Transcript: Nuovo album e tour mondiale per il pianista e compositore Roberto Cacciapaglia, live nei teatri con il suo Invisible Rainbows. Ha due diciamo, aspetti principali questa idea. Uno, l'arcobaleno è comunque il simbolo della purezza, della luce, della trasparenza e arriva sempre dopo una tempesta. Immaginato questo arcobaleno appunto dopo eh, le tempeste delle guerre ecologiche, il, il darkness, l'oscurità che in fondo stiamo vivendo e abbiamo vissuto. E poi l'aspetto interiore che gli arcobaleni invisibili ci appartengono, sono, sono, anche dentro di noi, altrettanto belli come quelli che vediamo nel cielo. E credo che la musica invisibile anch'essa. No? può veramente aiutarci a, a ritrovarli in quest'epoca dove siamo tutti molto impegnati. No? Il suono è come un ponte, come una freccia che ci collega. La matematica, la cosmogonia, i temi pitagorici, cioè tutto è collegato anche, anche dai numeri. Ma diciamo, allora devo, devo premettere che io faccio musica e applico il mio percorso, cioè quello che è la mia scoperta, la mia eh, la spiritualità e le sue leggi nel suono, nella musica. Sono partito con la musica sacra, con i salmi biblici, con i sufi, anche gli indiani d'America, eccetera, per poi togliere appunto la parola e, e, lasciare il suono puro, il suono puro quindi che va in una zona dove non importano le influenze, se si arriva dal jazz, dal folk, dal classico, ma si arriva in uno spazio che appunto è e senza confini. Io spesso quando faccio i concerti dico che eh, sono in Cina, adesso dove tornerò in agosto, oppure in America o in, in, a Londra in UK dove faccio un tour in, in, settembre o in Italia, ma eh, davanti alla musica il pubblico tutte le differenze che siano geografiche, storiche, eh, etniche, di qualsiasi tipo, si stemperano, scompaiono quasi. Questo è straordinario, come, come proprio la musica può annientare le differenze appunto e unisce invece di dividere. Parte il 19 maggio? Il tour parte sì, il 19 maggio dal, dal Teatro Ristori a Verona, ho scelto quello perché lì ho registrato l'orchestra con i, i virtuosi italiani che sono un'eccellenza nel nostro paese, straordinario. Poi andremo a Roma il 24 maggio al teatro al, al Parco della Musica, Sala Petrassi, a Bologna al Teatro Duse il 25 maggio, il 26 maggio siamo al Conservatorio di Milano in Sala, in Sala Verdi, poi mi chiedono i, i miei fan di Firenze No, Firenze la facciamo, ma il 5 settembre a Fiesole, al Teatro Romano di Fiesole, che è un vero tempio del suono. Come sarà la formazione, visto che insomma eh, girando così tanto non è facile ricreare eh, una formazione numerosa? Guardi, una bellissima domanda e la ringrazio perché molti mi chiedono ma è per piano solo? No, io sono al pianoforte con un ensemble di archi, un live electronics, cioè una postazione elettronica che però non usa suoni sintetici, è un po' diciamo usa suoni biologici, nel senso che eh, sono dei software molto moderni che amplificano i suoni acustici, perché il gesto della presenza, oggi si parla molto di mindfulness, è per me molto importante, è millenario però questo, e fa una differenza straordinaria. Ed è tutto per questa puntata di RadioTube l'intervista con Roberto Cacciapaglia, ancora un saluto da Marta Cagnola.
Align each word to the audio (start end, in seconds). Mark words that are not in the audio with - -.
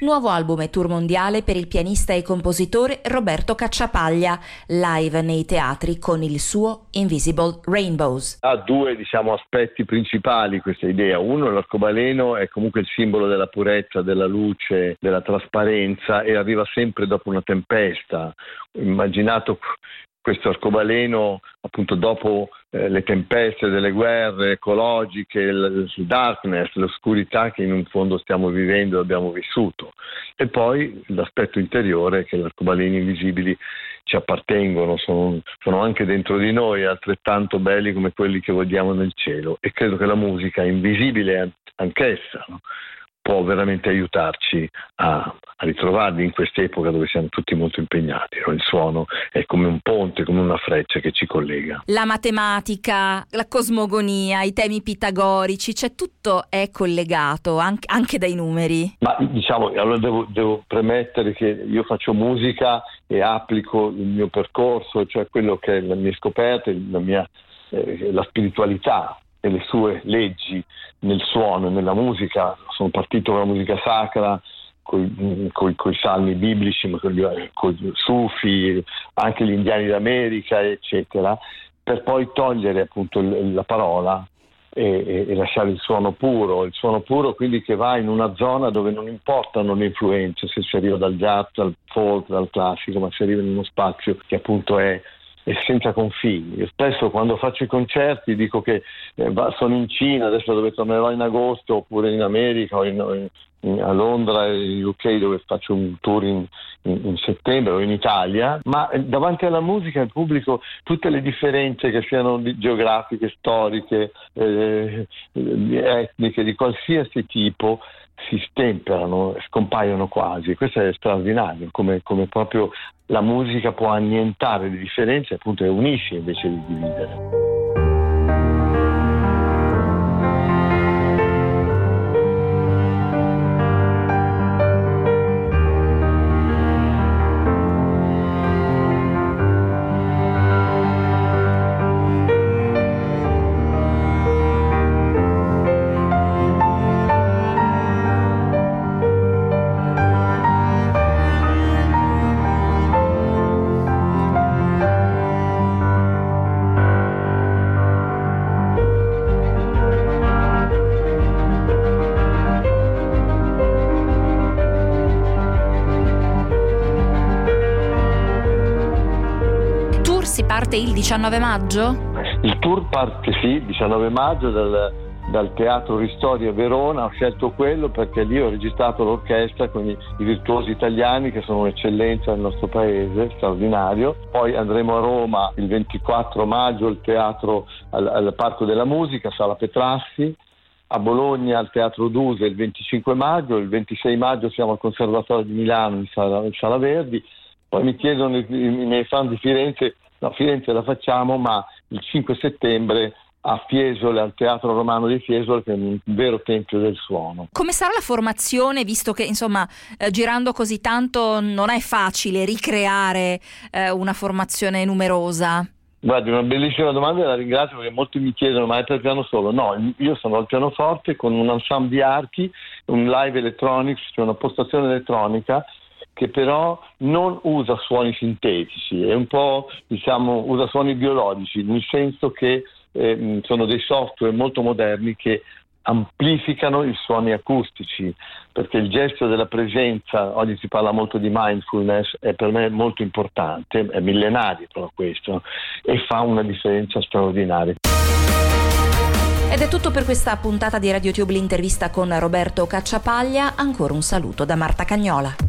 Nuovo 0.00 0.28
album 0.28 0.60
e 0.60 0.70
tour 0.70 0.86
mondiale 0.86 1.42
per 1.42 1.56
il 1.56 1.66
pianista 1.66 2.12
e 2.12 2.22
compositore 2.22 3.00
Roberto 3.02 3.56
Cacciapaglia, 3.56 4.38
live 4.68 5.22
nei 5.22 5.44
teatri 5.44 5.98
con 5.98 6.22
il 6.22 6.38
suo 6.38 6.86
Invisible 6.92 7.58
Rainbows. 7.64 8.38
Ha 8.42 8.58
due 8.58 8.94
diciamo, 8.94 9.32
aspetti 9.32 9.84
principali 9.84 10.60
questa 10.60 10.86
idea. 10.86 11.18
Uno, 11.18 11.50
l'arcobaleno 11.50 12.36
è 12.36 12.46
comunque 12.46 12.82
il 12.82 12.86
simbolo 12.94 13.26
della 13.26 13.48
purezza, 13.48 14.00
della 14.00 14.26
luce, 14.26 14.96
della 15.00 15.20
trasparenza 15.20 16.22
e 16.22 16.36
arriva 16.36 16.64
sempre 16.72 17.08
dopo 17.08 17.28
una 17.30 17.42
tempesta. 17.42 18.32
Immaginato 18.78 19.58
questo 20.20 20.50
arcobaleno 20.50 21.40
appunto 21.62 21.96
dopo 21.96 22.50
eh, 22.70 22.88
le 22.88 23.02
tempeste 23.02 23.68
delle 23.68 23.92
guerre 23.92 24.52
ecologiche, 24.52 25.40
il, 25.40 25.90
il 25.96 26.06
darkness, 26.06 26.70
l'oscurità 26.74 27.50
che 27.50 27.62
in 27.62 27.84
fondo 27.86 28.18
stiamo 28.18 28.48
vivendo 28.48 28.98
e 28.98 29.00
abbiamo 29.00 29.32
vissuto. 29.32 29.92
E 30.36 30.48
poi 30.48 31.02
l'aspetto 31.08 31.58
interiore 31.58 32.24
che 32.24 32.36
gli 32.36 32.42
arcobaleni 32.42 32.98
invisibili 32.98 33.56
ci 34.04 34.16
appartengono, 34.16 34.96
sono, 34.96 35.40
sono, 35.60 35.80
anche 35.80 36.04
dentro 36.04 36.38
di 36.38 36.52
noi, 36.52 36.84
altrettanto 36.84 37.58
belli 37.58 37.92
come 37.92 38.12
quelli 38.12 38.40
che 38.40 38.52
vediamo 38.52 38.92
nel 38.92 39.12
cielo. 39.14 39.58
E 39.60 39.72
credo 39.72 39.96
che 39.96 40.06
la 40.06 40.14
musica 40.14 40.62
invisibile 40.62 41.52
anch'essa. 41.76 42.44
No? 42.48 42.60
può 43.28 43.42
veramente 43.42 43.90
aiutarci 43.90 44.66
a, 44.96 45.36
a 45.60 45.66
ritrovarli 45.66 46.24
in 46.24 46.30
quest'epoca 46.30 46.90
dove 46.90 47.06
siamo 47.06 47.28
tutti 47.28 47.54
molto 47.54 47.80
impegnati. 47.80 48.38
No? 48.46 48.52
Il 48.52 48.60
suono 48.62 49.06
è 49.30 49.44
come 49.44 49.66
un 49.66 49.80
ponte, 49.80 50.24
come 50.24 50.40
una 50.40 50.56
freccia 50.56 51.00
che 51.00 51.10
ci 51.10 51.26
collega. 51.26 51.82
La 51.86 52.04
matematica, 52.04 53.24
la 53.30 53.46
cosmogonia, 53.48 54.42
i 54.42 54.52
temi 54.52 54.82
pitagorici, 54.82 55.74
cioè 55.74 55.94
tutto 55.94 56.44
è 56.48 56.70
collegato 56.70 57.58
anche, 57.58 57.88
anche 57.92 58.18
dai 58.18 58.34
numeri. 58.34 58.96
Ma 59.00 59.16
diciamo, 59.18 59.68
allora 59.68 59.98
devo, 59.98 60.26
devo 60.30 60.62
premettere 60.66 61.32
che 61.32 61.46
io 61.46 61.82
faccio 61.82 62.12
musica 62.12 62.82
e 63.06 63.20
applico 63.20 63.88
il 63.88 64.06
mio 64.06 64.28
percorso, 64.28 65.06
cioè 65.06 65.26
quello 65.28 65.56
che 65.56 65.78
è 65.78 65.80
la 65.80 65.96
mia 65.96 66.12
scoperta, 66.12 66.70
la 66.90 67.00
mia 67.00 67.28
eh, 67.70 68.12
la 68.12 68.22
spiritualità 68.22 69.18
e 69.40 69.50
le 69.50 69.62
sue 69.66 70.00
leggi 70.04 70.62
nel 71.00 71.20
suono, 71.20 71.68
nella 71.68 71.94
musica. 71.94 72.56
Sono 72.70 72.90
partito 72.90 73.32
con 73.32 73.40
la 73.40 73.46
musica 73.46 73.78
sacra, 73.84 74.40
con 74.88 75.92
i 75.92 75.98
salmi 76.00 76.34
biblici, 76.34 76.88
con 77.52 77.76
i 77.78 77.90
sufi, 77.92 78.82
anche 79.14 79.44
gli 79.44 79.52
indiani 79.52 79.86
d'America, 79.86 80.62
eccetera, 80.62 81.38
per 81.82 82.02
poi 82.02 82.30
togliere 82.32 82.82
appunto 82.82 83.20
la 83.20 83.64
parola 83.64 84.26
e, 84.70 85.26
e, 85.28 85.34
lasciare 85.34 85.70
il 85.70 85.78
suono 85.78 86.12
puro, 86.12 86.64
il 86.64 86.72
suono 86.72 87.00
puro 87.00 87.34
quindi 87.34 87.62
che 87.62 87.74
va 87.74 87.98
in 87.98 88.08
una 88.08 88.34
zona 88.34 88.70
dove 88.70 88.90
non 88.90 89.08
importano 89.08 89.74
le 89.74 89.86
influenze, 89.86 90.46
se 90.46 90.62
si 90.62 90.76
arriva 90.76 90.96
dal 90.96 91.16
jazz, 91.16 91.46
dal 91.54 91.74
folk, 91.86 92.28
dal 92.28 92.48
classico, 92.50 92.98
ma 92.98 93.10
si 93.10 93.22
arriva 93.22 93.42
in 93.42 93.48
uno 93.48 93.64
spazio 93.64 94.16
che 94.26 94.36
appunto 94.36 94.78
è 94.78 95.00
e 95.48 95.54
senza 95.64 95.94
confini. 95.94 96.58
Io 96.58 96.66
spesso 96.66 97.08
quando 97.08 97.38
faccio 97.38 97.64
i 97.64 97.66
concerti 97.66 98.36
dico 98.36 98.60
che 98.60 98.82
eh, 99.14 99.32
sono 99.56 99.76
in 99.76 99.88
Cina, 99.88 100.26
adesso 100.26 100.52
dove 100.52 100.72
tornerò 100.72 101.10
in 101.10 101.22
agosto, 101.22 101.76
oppure 101.76 102.12
in 102.12 102.20
America 102.20 102.76
o 102.76 102.84
in, 102.84 103.28
in, 103.60 103.80
a 103.80 103.92
Londra 103.92 104.46
in 104.52 104.84
UK 104.84 105.16
dove 105.16 105.42
faccio 105.46 105.72
un 105.72 105.96
tour 106.00 106.22
in, 106.24 106.46
in, 106.82 107.16
settembre 107.16 107.72
o 107.72 107.80
in 107.80 107.90
Italia, 107.90 108.60
ma 108.64 108.90
eh, 108.90 109.00
davanti 109.00 109.46
alla 109.46 109.62
musica 109.62 110.02
il 110.02 110.12
pubblico 110.12 110.60
tutte 110.82 111.08
le 111.08 111.22
differenze 111.22 111.90
che 111.90 112.02
siano 112.02 112.42
geografiche, 112.58 113.32
storiche, 113.38 114.12
eh, 114.34 115.06
etniche, 115.32 116.44
di 116.44 116.54
qualsiasi 116.54 117.24
tipo, 117.24 117.80
si 118.28 118.38
stemperano, 118.50 119.36
scompaiono 119.46 120.08
quasi. 120.08 120.54
Questo 120.54 120.80
è 120.80 120.92
straordinario, 120.92 121.68
come, 121.70 122.00
come 122.02 122.26
proprio 122.26 122.70
la 123.06 123.20
musica 123.20 123.72
può 123.72 123.88
annientare 123.88 124.68
le 124.68 124.78
differenze 124.78 125.34
appunto 125.34 125.64
e 125.64 125.68
unisce 125.68 126.16
invece 126.16 126.48
di 126.48 126.62
dividere. 126.66 127.57
Parte 170.58 170.76
il 170.76 170.92
19 170.92 171.38
maggio? 171.38 171.96
Il 172.42 172.58
tour 172.58 172.88
parte 172.88 173.30
sì, 173.40 173.46
il 173.46 173.62
19 173.62 174.08
maggio 174.08 174.50
dal, 174.50 174.92
dal 175.30 175.54
Teatro 175.54 175.98
Ristori 175.98 176.48
a 176.48 176.52
Verona, 176.52 177.04
ho 177.04 177.10
scelto 177.10 177.50
quello 177.50 177.90
perché 177.90 178.24
lì 178.24 178.40
ho 178.40 178.48
registrato 178.48 179.04
l'orchestra 179.04 179.68
con 179.68 179.88
i, 179.88 179.96
i 180.18 180.24
virtuosi 180.24 180.70
italiani 180.70 181.30
che 181.30 181.42
sono 181.42 181.60
un'eccellenza 181.60 182.32
nel 182.32 182.40
nostro 182.40 182.66
paese, 182.66 183.30
straordinario. 183.36 184.16
Poi 184.32 184.56
andremo 184.56 184.96
a 184.96 185.00
Roma 185.00 185.52
il 185.58 185.68
24 185.68 186.44
maggio 186.44 186.88
al 186.88 187.00
teatro 187.02 187.68
al, 187.90 188.08
al 188.08 188.34
Parco 188.34 188.64
della 188.64 188.84
Musica, 188.84 189.30
Sala 189.30 189.54
Petrassi, 189.54 190.34
a 190.88 190.98
Bologna 190.98 191.60
al 191.60 191.70
Teatro 191.70 192.08
Duse 192.08 192.46
il 192.46 192.56
25 192.56 193.14
maggio, 193.14 193.58
il 193.58 193.68
26 193.68 194.16
maggio 194.16 194.50
siamo 194.50 194.72
al 194.72 194.78
Conservatorio 194.78 195.44
di 195.44 195.52
Milano 195.52 195.98
in 195.98 196.08
Sala, 196.12 196.42
in 196.42 196.52
Sala 196.54 196.78
Verdi, 196.78 197.22
poi 197.68 197.84
mi 197.84 197.94
chiedono 197.94 198.36
i, 198.38 198.44
i 198.48 198.86
miei 198.86 199.04
fan 199.04 199.28
di 199.28 199.36
Firenze 199.36 199.94
No, 200.20 200.30
Firenze 200.32 200.72
la 200.72 200.82
facciamo, 200.82 201.36
ma 201.36 201.64
il 201.88 202.00
5 202.00 202.36
settembre 202.40 203.14
a 203.40 203.64
Fiesole, 203.68 204.20
al 204.20 204.34
Teatro 204.34 204.74
Romano 204.74 205.06
di 205.06 205.18
Fiesole, 205.20 205.62
che 205.62 205.72
è 205.72 205.74
un 205.74 205.98
vero 206.04 206.42
tempio 206.42 206.80
del 206.80 206.96
suono. 206.96 207.48
Come 207.52 207.72
sarà 207.72 207.92
la 207.94 208.00
formazione, 208.00 208.84
visto 208.84 209.12
che 209.12 209.22
insomma 209.22 209.66
eh, 209.96 210.10
girando 210.10 210.52
così 210.52 210.80
tanto 210.80 211.40
non 211.40 211.70
è 211.70 211.78
facile 211.78 212.44
ricreare 212.44 213.40
eh, 213.70 213.90
una 213.90 214.12
formazione 214.12 214.84
numerosa? 214.84 215.66
Guardi, 216.00 216.30
una 216.30 216.42
bellissima 216.42 216.92
domanda 216.92 217.22
e 217.22 217.26
la 217.26 217.34
ringrazio 217.34 217.76
perché 217.76 217.92
molti 217.92 218.20
mi 218.20 218.32
chiedono 218.32 218.66
ma 218.66 218.78
è 218.78 218.84
per 218.84 219.00
piano 219.00 219.24
solo? 219.24 219.50
No, 219.50 219.94
io 219.96 220.14
sono 220.16 220.36
al 220.36 220.46
pianoforte 220.46 221.16
con 221.16 221.32
un 221.32 221.48
ensemble 221.48 221.88
di 221.88 222.00
archi, 222.00 222.50
un 222.86 223.06
live 223.06 223.38
electronics, 223.38 224.00
cioè 224.12 224.24
una 224.24 224.34
postazione 224.34 224.86
elettronica 224.86 225.64
che 226.18 226.28
però 226.28 226.76
non 226.98 227.38
usa 227.42 227.76
suoni 227.76 228.12
sintetici, 228.14 229.04
è 229.04 229.14
un 229.14 229.28
po' 229.28 229.70
diciamo 229.86 230.42
usa 230.48 230.66
suoni 230.66 230.96
biologici, 230.96 231.62
nel 231.62 231.84
senso 231.88 232.32
che 232.32 232.64
eh, 232.90 233.40
sono 233.44 233.66
dei 233.66 233.78
software 233.78 234.34
molto 234.34 234.60
moderni 234.60 235.14
che 235.14 235.42
amplificano 235.82 236.82
i 236.82 236.92
suoni 237.04 237.32
acustici, 237.32 238.12
perché 238.52 238.78
il 238.78 238.90
gesto 238.90 239.28
della 239.28 239.46
presenza, 239.46 240.36
oggi 240.36 240.56
si 240.58 240.66
parla 240.66 240.90
molto 240.90 241.18
di 241.18 241.30
mindfulness, 241.32 242.16
è 242.18 242.34
per 242.34 242.50
me 242.50 242.68
molto 242.68 243.02
importante, 243.02 243.86
è 243.88 244.00
millenario 244.00 244.66
però 244.72 244.90
questo, 244.92 245.42
e 245.84 246.04
fa 246.08 246.22
una 246.22 246.42
differenza 246.42 247.00
straordinaria. 247.00 247.74
Ed 249.50 249.60
è 249.60 249.68
tutto 249.68 249.92
per 249.92 250.04
questa 250.04 250.36
puntata 250.36 250.80
di 250.80 250.90
RadioTube 250.90 251.32
l'intervista 251.32 251.90
con 251.90 252.12
Roberto 252.18 252.66
Cacciapaglia, 252.66 253.54
ancora 253.54 253.94
un 253.94 254.02
saluto 254.02 254.44
da 254.44 254.56
Marta 254.56 254.84
Cagnola. 254.84 255.47